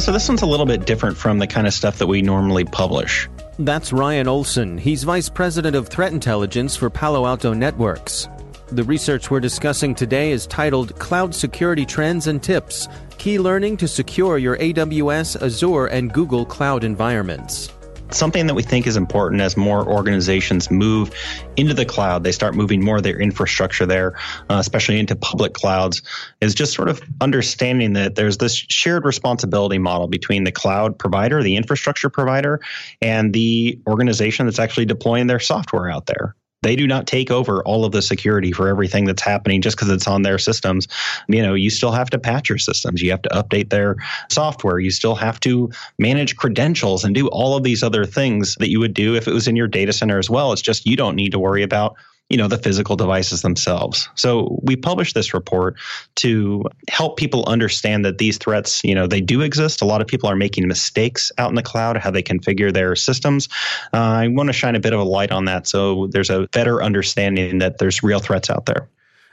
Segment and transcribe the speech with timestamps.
[0.00, 2.64] So this one's a little bit different from the kind of stuff that we normally
[2.64, 3.28] publish.
[3.58, 4.78] That's Ryan Olson.
[4.78, 8.28] He's Vice President of Threat Intelligence for Palo Alto Networks.
[8.72, 12.88] The research we're discussing today is titled Cloud Security Trends and Tips
[13.18, 17.70] Key Learning to Secure Your AWS, Azure, and Google Cloud Environments
[18.10, 21.10] something that we think is important as more organizations move
[21.56, 24.16] into the cloud, they start moving more of their infrastructure there,
[24.48, 26.02] uh, especially into public clouds,
[26.40, 31.42] is just sort of understanding that there's this shared responsibility model between the cloud provider,
[31.42, 32.60] the infrastructure provider,
[33.00, 36.34] and the organization that's actually deploying their software out there.
[36.62, 39.88] They do not take over all of the security for everything that's happening just because
[39.88, 40.86] it's on their systems.
[41.28, 43.00] You know, you still have to patch your systems.
[43.00, 43.96] You have to update their
[44.30, 44.78] software.
[44.78, 48.78] You still have to manage credentials and do all of these other things that you
[48.78, 50.52] would do if it was in your data center as well.
[50.52, 51.96] It's just you don't need to worry about
[52.30, 54.08] you know the physical devices themselves.
[54.14, 55.76] So we published this report
[56.16, 59.82] to help people understand that these threats you know they do exist.
[59.82, 62.96] A lot of people are making mistakes out in the cloud how they configure their
[62.96, 63.48] systems.
[63.92, 66.46] Uh, i want to shine a bit of a light on that so there's a
[66.52, 68.88] better understanding that there's real threats out there.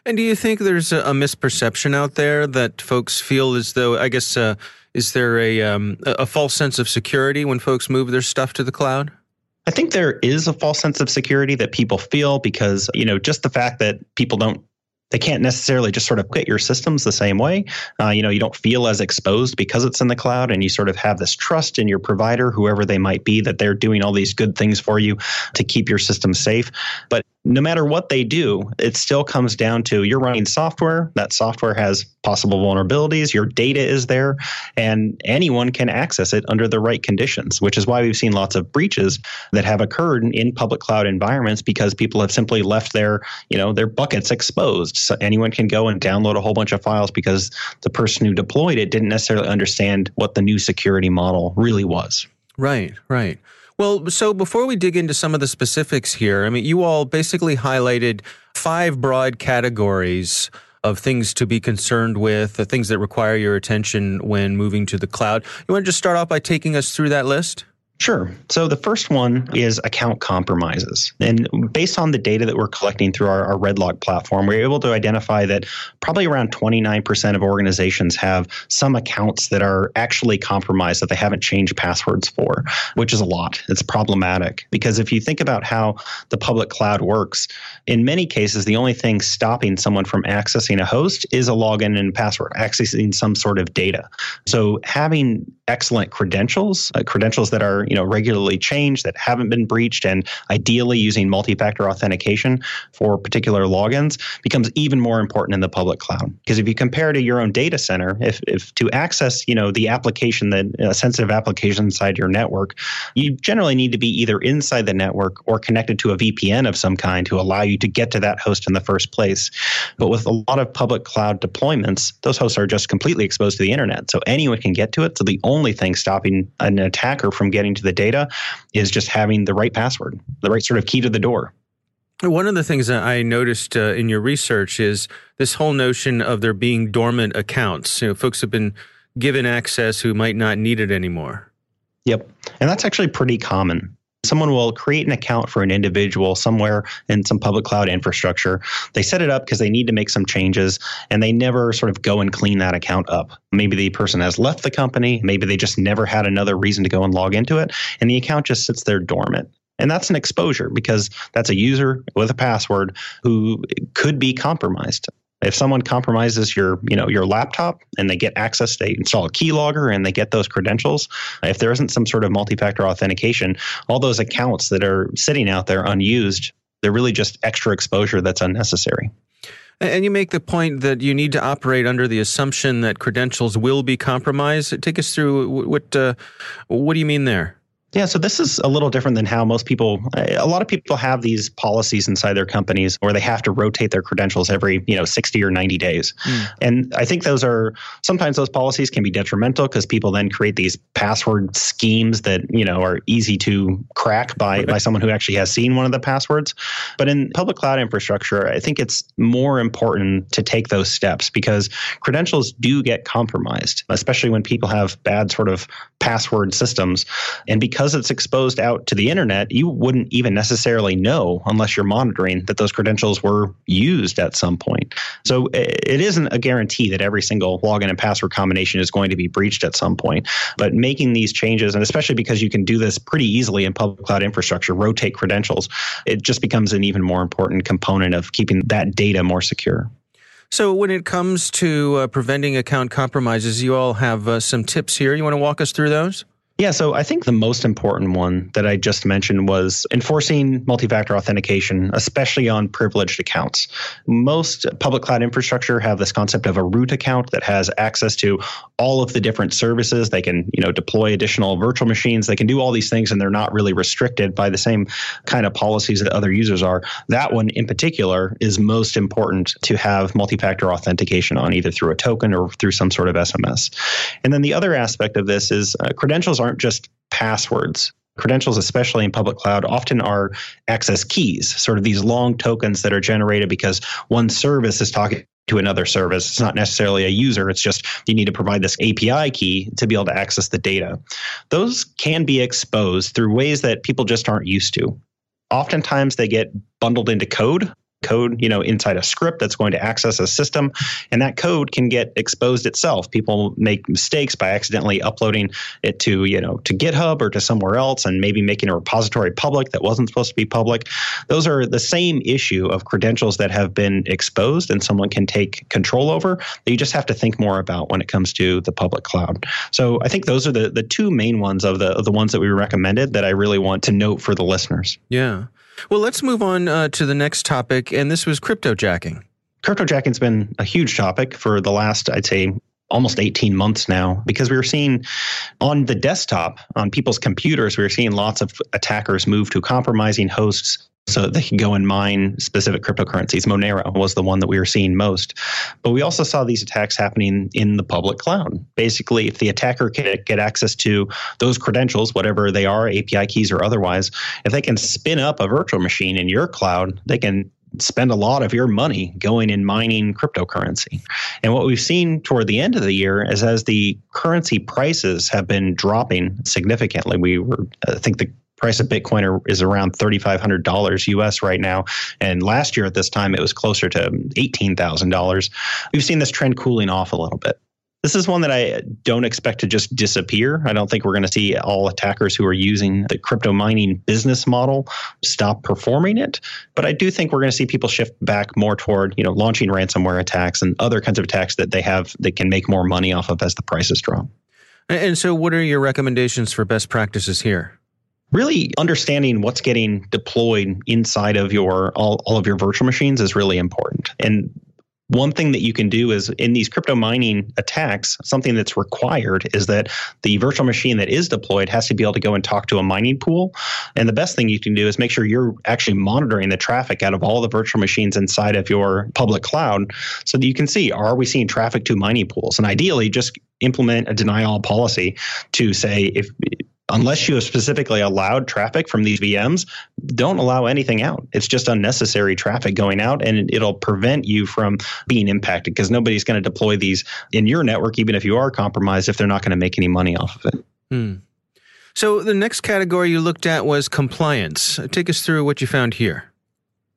[0.06, 4.09] And do you think there's a, misperception out there that folks feel as though i
[4.09, 4.56] guess uh,
[4.94, 8.64] is there a, um, a false sense of security when folks move their stuff to
[8.64, 9.12] the cloud
[9.67, 13.19] I think there is a false sense of security that people feel because, you know,
[13.19, 14.63] just the fact that people don't
[15.09, 17.63] they can't necessarily just sort of quit your systems the same way.
[18.01, 20.67] Uh, you know, you don't feel as exposed because it's in the cloud, and you
[20.67, 24.03] sort of have this trust in your provider, whoever they might be, that they're doing
[24.03, 25.17] all these good things for you
[25.55, 26.72] to keep your system safe.
[27.09, 31.12] But no matter what they do, it still comes down to you're running software.
[31.16, 33.34] That software has possible vulnerabilities.
[33.34, 34.35] Your data is there,
[34.75, 38.56] and anyone can access it under the right conditions, which is why we've seen lots
[38.56, 39.19] of breaches
[39.53, 43.72] that have occurred in public cloud environments because people have simply left their, you know,
[43.72, 44.97] their buckets exposed.
[44.97, 47.50] So anyone can go and download a whole bunch of files because
[47.81, 52.28] the person who deployed it didn't necessarily understand what the new security model really was.
[52.58, 53.40] Right, right.
[53.79, 57.06] Well, so before we dig into some of the specifics here, I mean, you all
[57.06, 58.22] basically highlighted
[58.56, 60.50] five broad categories
[60.84, 64.97] of things to be concerned with, the things that require your attention when moving to
[64.97, 65.44] the cloud.
[65.68, 67.66] You want to just start off by taking us through that list?
[67.99, 68.32] Sure.
[68.49, 71.14] So the first one is account compromises.
[71.20, 74.79] And based on the data that we're collecting through our, our RedLock platform, we're able
[74.82, 75.66] to identify that
[75.99, 81.41] probably around 29% of organizations have some accounts that are actually compromised that they haven't
[81.41, 82.64] changed passwords for,
[82.94, 83.64] which is a lot.
[83.67, 85.96] It's problematic because if you think about how
[86.29, 87.47] the public cloud works,
[87.88, 91.97] in many cases, the only thing stopping someone from accessing a host is a login
[91.97, 94.08] and password, accessing some sort of data.
[94.46, 99.66] So having excellent credentials, uh, credentials that are you know regularly changed that haven't been
[99.66, 102.61] breached, and ideally using multi-factor authentication
[102.93, 106.34] for particular logins becomes even more important in the public cloud.
[106.39, 109.72] Because if you compare to your own data center, if, if to access you know
[109.72, 112.75] the application that a sensitive application inside your network,
[113.16, 116.75] you generally need to be either inside the network or connected to a VPN of
[116.75, 119.51] some kind to allow you to get to that host in the first place.
[119.97, 123.63] But with a lot of public cloud deployments, those hosts are just completely exposed to
[123.63, 124.09] the internet.
[124.11, 125.17] So anyone can get to it.
[125.17, 128.28] So the only thing stopping an attacker from getting to the data
[128.74, 131.53] is just having the right password, the right sort of key to the door.
[132.24, 135.08] One of the things that I noticed uh, in your research is
[135.38, 138.02] this whole notion of there being dormant accounts.
[138.02, 138.74] You know, folks have been
[139.20, 141.52] given access who might not need it anymore.
[142.06, 142.29] Yep.
[142.59, 143.97] And that's actually pretty common
[144.28, 148.62] someone will create an account for an individual somewhere in some public cloud infrastructure.
[148.94, 150.79] They set it up because they need to make some changes
[151.09, 153.32] and they never sort of go and clean that account up.
[153.52, 156.90] Maybe the person has left the company, maybe they just never had another reason to
[156.90, 157.72] go and log into it,
[158.02, 159.50] and the account just sits there dormant.
[159.79, 163.64] And that's an exposure because that's a user with a password who
[163.94, 165.08] could be compromised.
[165.41, 169.29] If someone compromises your, you know, your laptop and they get access, they install a
[169.29, 171.07] keylogger and they get those credentials.
[171.43, 173.55] If there isn't some sort of multi-factor authentication,
[173.87, 178.41] all those accounts that are sitting out there unused, they're really just extra exposure that's
[178.41, 179.11] unnecessary.
[179.79, 183.57] And you make the point that you need to operate under the assumption that credentials
[183.57, 184.81] will be compromised.
[184.81, 186.16] Take us through what uh,
[186.67, 187.56] what do you mean there?
[187.93, 190.97] Yeah, so this is a little different than how most people a lot of people
[190.97, 194.95] have these policies inside their companies where they have to rotate their credentials every, you
[194.95, 196.13] know, 60 or 90 days.
[196.25, 196.47] Mm.
[196.61, 197.73] And I think those are
[198.03, 202.66] sometimes those policies can be detrimental because people then create these password schemes that, you
[202.66, 205.99] know, are easy to crack by by someone who actually has seen one of the
[205.99, 206.53] passwords.
[206.97, 211.69] But in public cloud infrastructure, I think it's more important to take those steps because
[212.01, 215.67] credentials do get compromised, especially when people have bad sort of
[215.99, 217.05] password systems
[217.47, 221.78] and because because it's exposed out to the internet, you wouldn't even necessarily know unless
[221.78, 224.96] you're monitoring that those credentials were used at some point.
[225.26, 229.16] So it isn't a guarantee that every single login and password combination is going to
[229.16, 230.28] be breached at some point.
[230.58, 234.03] But making these changes, and especially because you can do this pretty easily in public
[234.08, 235.70] cloud infrastructure, rotate credentials,
[236.08, 239.88] it just becomes an even more important component of keeping that data more secure.
[240.50, 244.97] So, when it comes to uh, preventing account compromises, you all have uh, some tips
[244.97, 245.14] here.
[245.14, 246.26] You want to walk us through those?
[246.59, 250.87] Yeah, so I think the most important one that I just mentioned was enforcing multi
[250.87, 253.67] factor authentication, especially on privileged accounts.
[254.07, 258.39] Most public cloud infrastructure have this concept of a root account that has access to
[258.79, 260.09] all of the different services.
[260.09, 262.25] They can, you know, deploy additional virtual machines.
[262.25, 264.88] They can do all these things and they're not really restricted by the same
[265.25, 266.81] kind of policies that other users are.
[267.09, 271.91] That one in particular is most important to have multi factor authentication on, either through
[271.91, 273.69] a token or through some sort of SMS.
[274.24, 277.94] And then the other aspect of this is uh, credentials aren't just passwords.
[278.17, 280.32] Credentials, especially in public cloud, often are
[280.67, 285.24] access keys, sort of these long tokens that are generated because one service is talking
[285.48, 286.27] to another service.
[286.27, 289.88] It's not necessarily a user, it's just you need to provide this API key to
[289.88, 291.00] be able to access the data.
[291.50, 295.00] Those can be exposed through ways that people just aren't used to.
[295.51, 296.51] Oftentimes, they get
[296.82, 297.72] bundled into code
[298.03, 300.72] code, you know, inside a script that's going to access a system,
[301.12, 303.10] and that code can get exposed itself.
[303.12, 305.50] People make mistakes by accidentally uploading
[305.84, 309.32] it to, you know, to GitHub or to somewhere else, and maybe making a repository
[309.32, 310.88] public that wasn't supposed to be public.
[311.27, 315.67] Those are the same issue of credentials that have been exposed, and someone can take
[315.69, 316.36] control over.
[316.36, 319.45] That you just have to think more about when it comes to the public cloud.
[319.71, 322.31] So I think those are the the two main ones of the of the ones
[322.31, 324.98] that we recommended that I really want to note for the listeners.
[325.10, 325.45] Yeah.
[325.89, 329.24] Well, let's move on uh, to the next topic, and this was cryptojacking.
[329.63, 332.53] Cryptojacking's been a huge topic for the last, I'd say,
[332.89, 335.03] almost 18 months now because we were seeing
[335.60, 340.29] on the desktop on people's computers we were seeing lots of attackers move to compromising
[340.29, 343.47] hosts so they could go and mine specific cryptocurrencies.
[343.47, 345.37] Monero was the one that we were seeing most.
[345.81, 348.63] But we also saw these attacks happening in the public cloud.
[348.75, 351.07] Basically, if the attacker can get access to
[351.39, 354.11] those credentials, whatever they are, API keys or otherwise,
[354.43, 357.49] if they can spin up a virtual machine in your cloud, they can
[357.79, 361.01] spend a lot of your money going and mining cryptocurrency.
[361.43, 365.29] And what we've seen toward the end of the year is as the currency prices
[365.29, 369.93] have been dropping significantly, we were, I think the price of Bitcoin are, is around
[369.93, 371.85] $3,500 US right now.
[372.19, 375.49] And last year at this time, it was closer to $18,000.
[375.93, 377.59] We've seen this trend cooling off a little bit.
[378.03, 380.61] This is one that I don't expect to just disappear.
[380.65, 383.95] I don't think we're going to see all attackers who are using the crypto mining
[383.95, 384.87] business model
[385.25, 386.39] stop performing it.
[386.75, 389.33] But I do think we're going to see people shift back more toward, you know,
[389.33, 392.83] launching ransomware attacks and other kinds of attacks that they have that can make more
[392.83, 394.27] money off of as the prices drop.
[394.89, 397.77] And so, what are your recommendations for best practices here?
[398.31, 403.36] Really understanding what's getting deployed inside of your all, all of your virtual machines is
[403.36, 404.50] really important and
[405.10, 409.48] one thing that you can do is in these crypto mining attacks, something that's required
[409.53, 409.89] is that
[410.22, 412.77] the virtual machine that is deployed has to be able to go and talk to
[412.77, 413.53] a mining pool.
[413.96, 417.03] And the best thing you can do is make sure you're actually monitoring the traffic
[417.03, 419.91] out of all the virtual machines inside of your public cloud
[420.25, 422.60] so that you can see are we seeing traffic to mining pools?
[422.60, 425.17] And ideally, just implement a deny all policy
[425.53, 426.27] to say if
[426.89, 429.67] unless you have specifically allowed traffic from these VMs,
[430.08, 431.27] don't allow anything out.
[431.34, 434.77] It's just unnecessary traffic going out and it'll prevent you from
[435.08, 438.51] being impacted because nobody's going to deploy these in your network, even if you are
[438.51, 440.65] compromised, if they're not going to make any money off of it.
[440.89, 441.15] Hmm.
[441.96, 444.79] So the next category you looked at was compliance.
[444.91, 446.32] Take us through what you found here.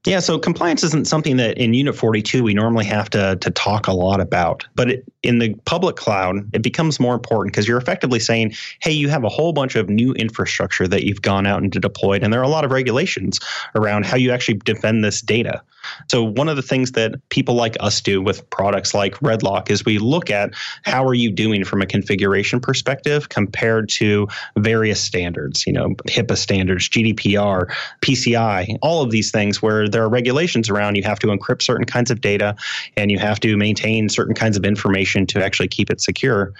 [0.06, 3.86] Yeah, so compliance isn't something that in Unit 42 we normally have to, to talk
[3.86, 4.66] a lot about.
[4.74, 8.92] But it, in the public cloud, it becomes more important because you're effectively saying, hey,
[8.92, 12.32] you have a whole bunch of new infrastructure that you've gone out and deployed, and
[12.32, 13.40] there are a lot of regulations
[13.74, 15.62] around how you actually defend this data.
[16.08, 19.84] So one of the things that people like us do with products like Redlock is
[19.84, 20.54] we look at
[20.84, 26.36] how are you doing from a configuration perspective compared to various standards, you know, HIPAA
[26.36, 31.28] standards, GDPR, PCI, all of these things where there are regulations around you have to
[31.28, 32.56] encrypt certain kinds of data
[32.96, 36.52] and you have to maintain certain kinds of information to actually keep it secure.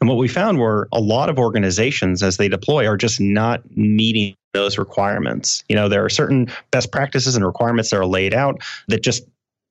[0.00, 3.62] And what we found were a lot of organizations as they deploy are just not
[3.76, 5.62] meeting those requirements.
[5.68, 9.24] You know, there are certain best practices and requirements that are laid out that just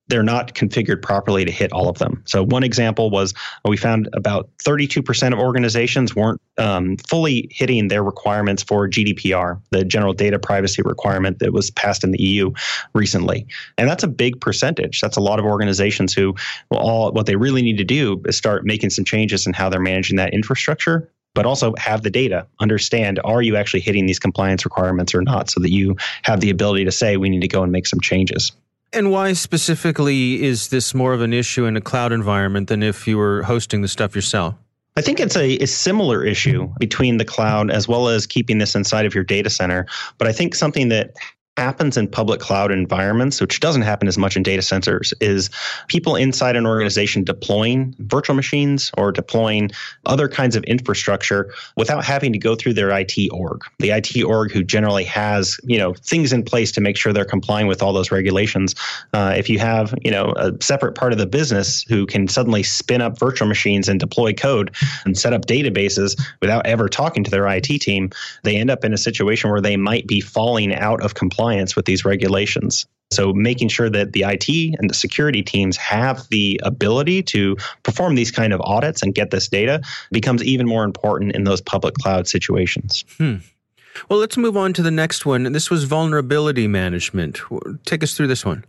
[0.07, 2.23] they're not configured properly to hit all of them.
[2.25, 3.33] So one example was
[3.65, 9.83] we found about 32% of organizations weren't um, fully hitting their requirements for GDPR, the
[9.83, 12.51] General Data Privacy Requirement that was passed in the EU
[12.93, 13.45] recently,
[13.77, 15.01] and that's a big percentage.
[15.01, 16.35] That's a lot of organizations who
[16.71, 19.79] all what they really need to do is start making some changes in how they're
[19.79, 24.65] managing that infrastructure but also have the data, understand are you actually hitting these compliance
[24.65, 27.61] requirements or not, so that you have the ability to say we need to go
[27.61, 28.53] and make some changes.
[28.91, 33.07] And why specifically is this more of an issue in a cloud environment than if
[33.07, 34.55] you were hosting the stuff yourself?
[34.95, 38.73] I think it's a, a, similar issue between the cloud as well as keeping this
[38.73, 39.85] inside of your data center.
[40.17, 41.13] But I think something that
[41.57, 45.49] happens in public cloud environments, which doesn't happen as much in data centers, is
[45.87, 49.71] people inside an organization deploying virtual machines or deploying
[50.05, 53.63] other kinds of infrastructure without having to go through their IT org.
[53.79, 57.25] The IT org who generally has you know things in place to make sure they're
[57.25, 58.75] complying with all those regulations.
[59.13, 62.61] Uh, if you have you know a separate part of the business who can suddenly
[62.61, 67.31] spin up virtual machines and deploy code and set up databases without ever talking to
[67.31, 68.11] their IT team,
[68.43, 71.75] they end up in a situation where they might be falling out of compliance compliance
[71.75, 72.85] with these regulations.
[73.09, 78.15] So, making sure that the IT and the security teams have the ability to perform
[78.15, 81.93] these kind of audits and get this data becomes even more important in those public
[81.95, 83.05] cloud situations.
[83.17, 83.37] Hmm.
[84.09, 85.51] Well, let's move on to the next one.
[85.53, 87.39] This was vulnerability management.
[87.85, 88.65] Take us through this one.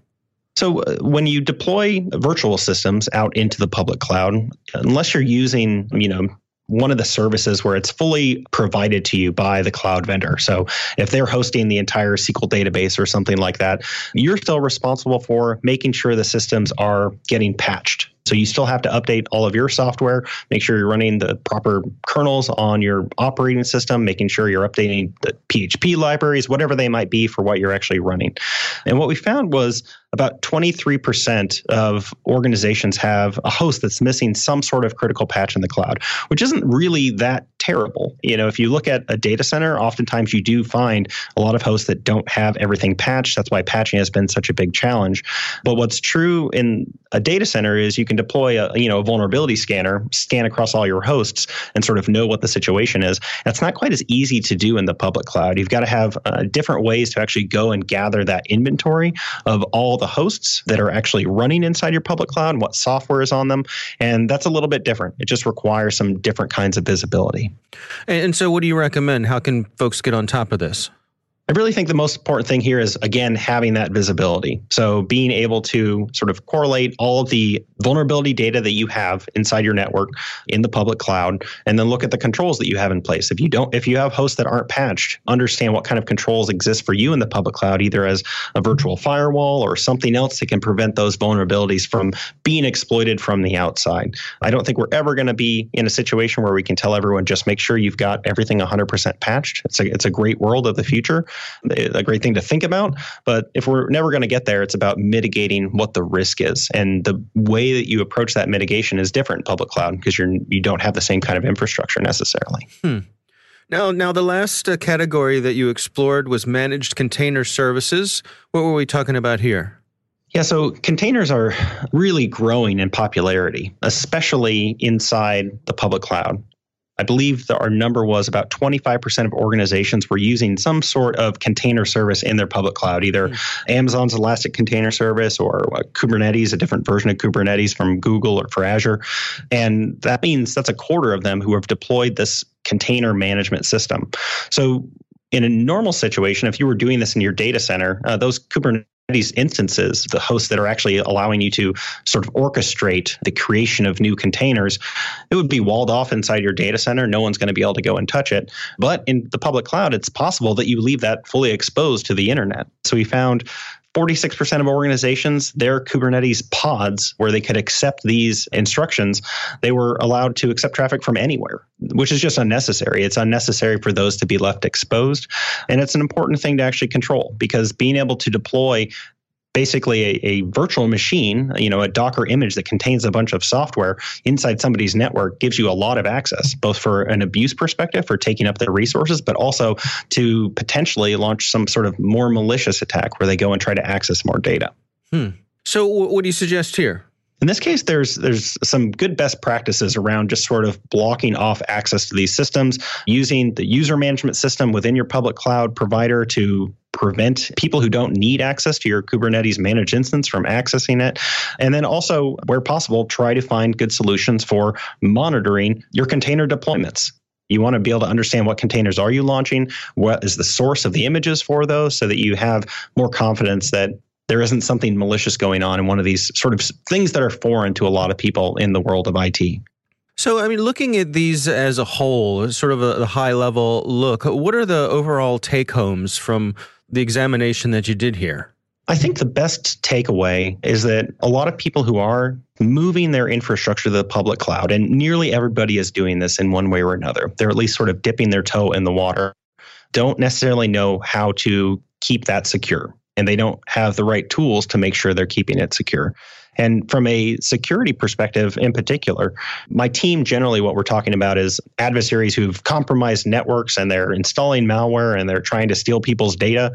[0.56, 4.34] So, uh, when you deploy virtual systems out into the public cloud,
[4.72, 6.28] unless you're using, you know,
[6.68, 10.36] one of the services where it's fully provided to you by the cloud vendor.
[10.38, 13.82] So if they're hosting the entire SQL database or something like that,
[14.14, 18.10] you're still responsible for making sure the systems are getting patched.
[18.26, 21.36] So you still have to update all of your software, make sure you're running the
[21.36, 26.90] proper kernels on your operating system, making sure you're updating the PHP libraries, whatever they
[26.90, 28.36] might be for what you're actually running.
[28.84, 34.62] And what we found was about 23% of organizations have a host that's missing some
[34.62, 38.16] sort of critical patch in the cloud, which isn't really that terrible.
[38.22, 41.54] You know, if you look at a data center, oftentimes you do find a lot
[41.54, 43.36] of hosts that don't have everything patched.
[43.36, 45.24] That's why patching has been such a big challenge.
[45.62, 49.02] But what's true in a data center is you can deploy a you know a
[49.02, 53.20] vulnerability scanner, scan across all your hosts, and sort of know what the situation is.
[53.44, 55.58] That's not quite as easy to do in the public cloud.
[55.58, 59.12] You've got to have uh, different ways to actually go and gather that inventory
[59.44, 63.32] of all the hosts that are actually running inside your public cloud, what software is
[63.32, 63.64] on them,
[64.00, 65.14] and that's a little bit different.
[65.18, 67.54] It just requires some different kinds of visibility.
[68.06, 69.26] And so, what do you recommend?
[69.26, 70.90] How can folks get on top of this?
[71.50, 74.60] I really think the most important thing here is, again, having that visibility.
[74.68, 79.26] So being able to sort of correlate all of the vulnerability data that you have
[79.34, 80.10] inside your network
[80.48, 83.30] in the public cloud, and then look at the controls that you have in place.
[83.30, 86.50] If you don't, if you have hosts that aren't patched, understand what kind of controls
[86.50, 88.22] exist for you in the public cloud, either as
[88.54, 92.12] a virtual firewall or something else that can prevent those vulnerabilities from
[92.42, 94.14] being exploited from the outside.
[94.42, 96.94] I don't think we're ever going to be in a situation where we can tell
[96.94, 99.62] everyone just make sure you've got everything 100% patched.
[99.64, 101.24] It's a, it's a great world of the future
[101.70, 102.94] a great thing to think about.
[103.24, 106.68] But if we're never going to get there, it's about mitigating what the risk is,
[106.74, 110.32] and the way that you approach that mitigation is different in public cloud because you're
[110.48, 112.68] you don't have the same kind of infrastructure necessarily.
[112.82, 112.98] Hmm.
[113.70, 118.22] Now, now the last uh, category that you explored was managed container services.
[118.52, 119.82] What were we talking about here?
[120.34, 121.54] Yeah, so containers are
[121.92, 126.42] really growing in popularity, especially inside the public cloud.
[126.98, 131.38] I believe that our number was about 25% of organizations were using some sort of
[131.38, 133.38] container service in their public cloud, either mm.
[133.68, 138.48] Amazon's Elastic Container Service or uh, Kubernetes, a different version of Kubernetes from Google or
[138.48, 139.00] for Azure.
[139.50, 144.10] And that means that's a quarter of them who have deployed this container management system.
[144.50, 144.88] So
[145.30, 148.38] in a normal situation, if you were doing this in your data center, uh, those
[148.38, 151.72] Kubernetes these instances, the hosts that are actually allowing you to
[152.04, 154.78] sort of orchestrate the creation of new containers,
[155.30, 157.06] it would be walled off inside your data center.
[157.06, 158.52] No one's going to be able to go and touch it.
[158.78, 162.30] But in the public cloud, it's possible that you leave that fully exposed to the
[162.30, 162.66] internet.
[162.84, 163.48] So we found
[163.94, 169.22] 46% of organizations, their Kubernetes pods, where they could accept these instructions,
[169.60, 173.02] they were allowed to accept traffic from anywhere, which is just unnecessary.
[173.02, 175.26] It's unnecessary for those to be left exposed.
[175.68, 178.88] And it's an important thing to actually control because being able to deploy
[179.52, 183.42] basically a, a, virtual machine, you know, a Docker image that contains a bunch of
[183.42, 188.06] software inside somebody's network gives you a lot of access, both for an abuse perspective
[188.06, 189.76] for taking up their resources, but also
[190.10, 193.84] to potentially launch some sort of more malicious attack where they go and try to
[193.84, 194.72] access more data.
[195.12, 195.28] Hmm.
[195.64, 197.04] So, what do you suggest here?
[197.40, 201.62] In this case, there's there's some good best practices around just sort of blocking off
[201.68, 206.74] access to these systems, using the user management system within your public cloud provider to
[206.98, 211.20] prevent people who don't need access to your Kubernetes managed instance from accessing it.
[211.60, 217.12] And then also, where possible, try to find good solutions for monitoring your container deployments.
[217.48, 220.44] You want to be able to understand what containers are you launching, what is the
[220.44, 223.90] source of the images for those, so that you have more confidence that
[224.26, 227.30] there isn't something malicious going on in one of these sort of things that are
[227.30, 229.60] foreign to a lot of people in the world of IT.
[230.16, 234.24] So, I mean, looking at these as a whole, sort of a, high level look,
[234.24, 236.56] what are the overall take homes from
[236.88, 238.54] the examination that you did here?
[238.88, 243.28] I think the best takeaway is that a lot of people who are moving their
[243.28, 246.94] infrastructure to the public cloud, and nearly everybody is doing this in one way or
[246.94, 249.34] another, they're at least sort of dipping their toe in the water,
[249.92, 254.64] don't necessarily know how to keep that secure and they don't have the right tools
[254.68, 256.14] to make sure they're keeping it secure.
[256.58, 259.34] And from a security perspective in particular,
[259.68, 264.64] my team generally what we're talking about is adversaries who've compromised networks and they're installing
[264.64, 266.72] malware and they're trying to steal people's data.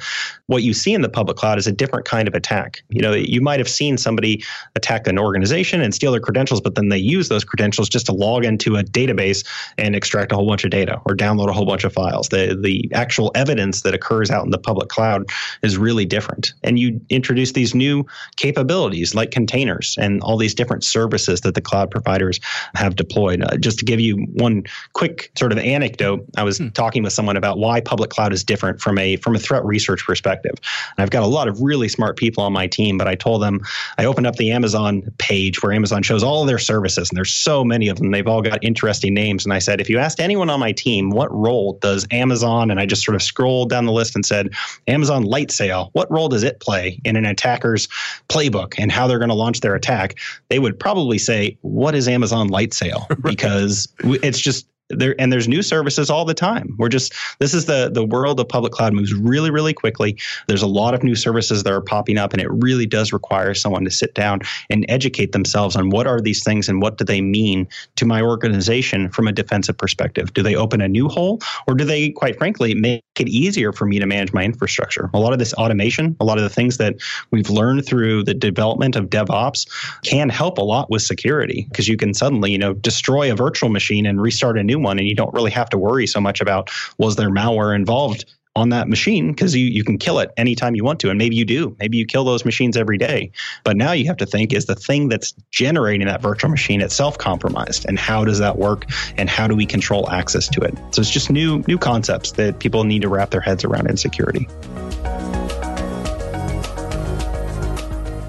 [0.48, 2.82] What you see in the public cloud is a different kind of attack.
[2.90, 4.44] You know, you might have seen somebody
[4.76, 8.14] attack an organization and steal their credentials, but then they use those credentials just to
[8.14, 9.46] log into a database
[9.78, 12.30] and extract a whole bunch of data or download a whole bunch of files.
[12.30, 15.26] The the actual evidence that occurs out in the public cloud
[15.62, 16.54] is really different.
[16.64, 18.06] And you introduce these new
[18.38, 22.40] capabilities like containers containers and all these different services that the cloud providers
[22.76, 23.42] have deployed.
[23.42, 26.70] Uh, just to give you one quick sort of anecdote, I was hmm.
[26.70, 30.06] talking with someone about why public cloud is different from a from a threat research
[30.06, 30.54] perspective.
[30.98, 33.42] And I've got a lot of really smart people on my team, but I told
[33.42, 33.62] them
[33.98, 37.64] I opened up the Amazon page where Amazon shows all their services, and there's so
[37.64, 38.12] many of them.
[38.12, 39.46] They've all got interesting names.
[39.46, 42.80] And I said, if you asked anyone on my team what role does Amazon, and
[42.80, 44.50] I just sort of scrolled down the list and said,
[44.88, 47.88] Amazon Lightsail, what role does it play in an attacker's
[48.30, 52.08] playbook and how they're going to launch their attack, they would probably say, "What is
[52.08, 53.24] Amazon Lightsail?" right.
[53.24, 56.76] Because it's just there and there's new services all the time.
[56.78, 60.18] We're just this is the the world of public cloud moves really really quickly.
[60.48, 63.54] There's a lot of new services that are popping up and it really does require
[63.54, 67.06] someone to sit down and educate themselves on what are these things and what do
[67.06, 70.34] they mean to my organization from a defensive perspective.
[70.34, 73.86] Do they open a new hole or do they quite frankly make it easier for
[73.86, 75.10] me to manage my infrastructure?
[75.14, 76.96] A lot of this automation a lot of the things that
[77.32, 79.68] we've learned through the development of devops
[80.04, 83.70] can help a lot with security because you can suddenly you know destroy a virtual
[83.70, 86.42] machine and restart a new one and you don't really have to worry so much
[86.42, 90.76] about was there malware involved on that machine because you, you can kill it anytime
[90.76, 91.10] you want to.
[91.10, 91.76] And maybe you do.
[91.80, 93.32] Maybe you kill those machines every day.
[93.64, 97.18] But now you have to think is the thing that's generating that virtual machine itself
[97.18, 97.86] compromised?
[97.88, 98.86] And how does that work?
[99.18, 100.78] And how do we control access to it?
[100.92, 103.98] So it's just new new concepts that people need to wrap their heads around in
[103.98, 104.48] security.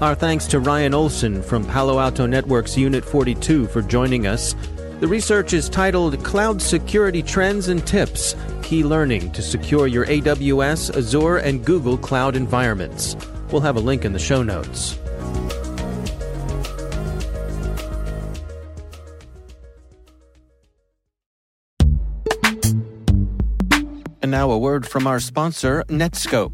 [0.01, 4.53] Our thanks to Ryan Olson from Palo Alto Network's Unit 42 for joining us.
[5.01, 10.95] The research is titled Cloud Security Trends and Tips Key Learning to Secure Your AWS,
[10.95, 13.17] Azure, and Google Cloud Environments.
[13.51, 14.97] We'll have a link in the show notes.
[24.21, 26.53] And now a word from our sponsor, Netskope.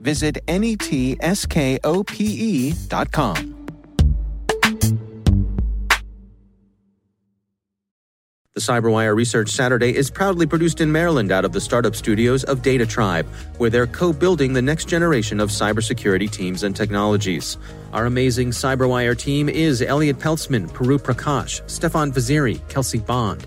[0.00, 1.20] visit netskope.com.
[8.52, 12.62] The CyberWire Research Saturday is proudly produced in Maryland out of the startup studios of
[12.62, 13.26] Data Tribe,
[13.58, 17.56] where they're co building the next generation of cybersecurity teams and technologies.
[17.92, 23.46] Our amazing CyberWire team is Elliot Peltzman, Pru Prakash, Stefan Vaziri, Kelsey Bond,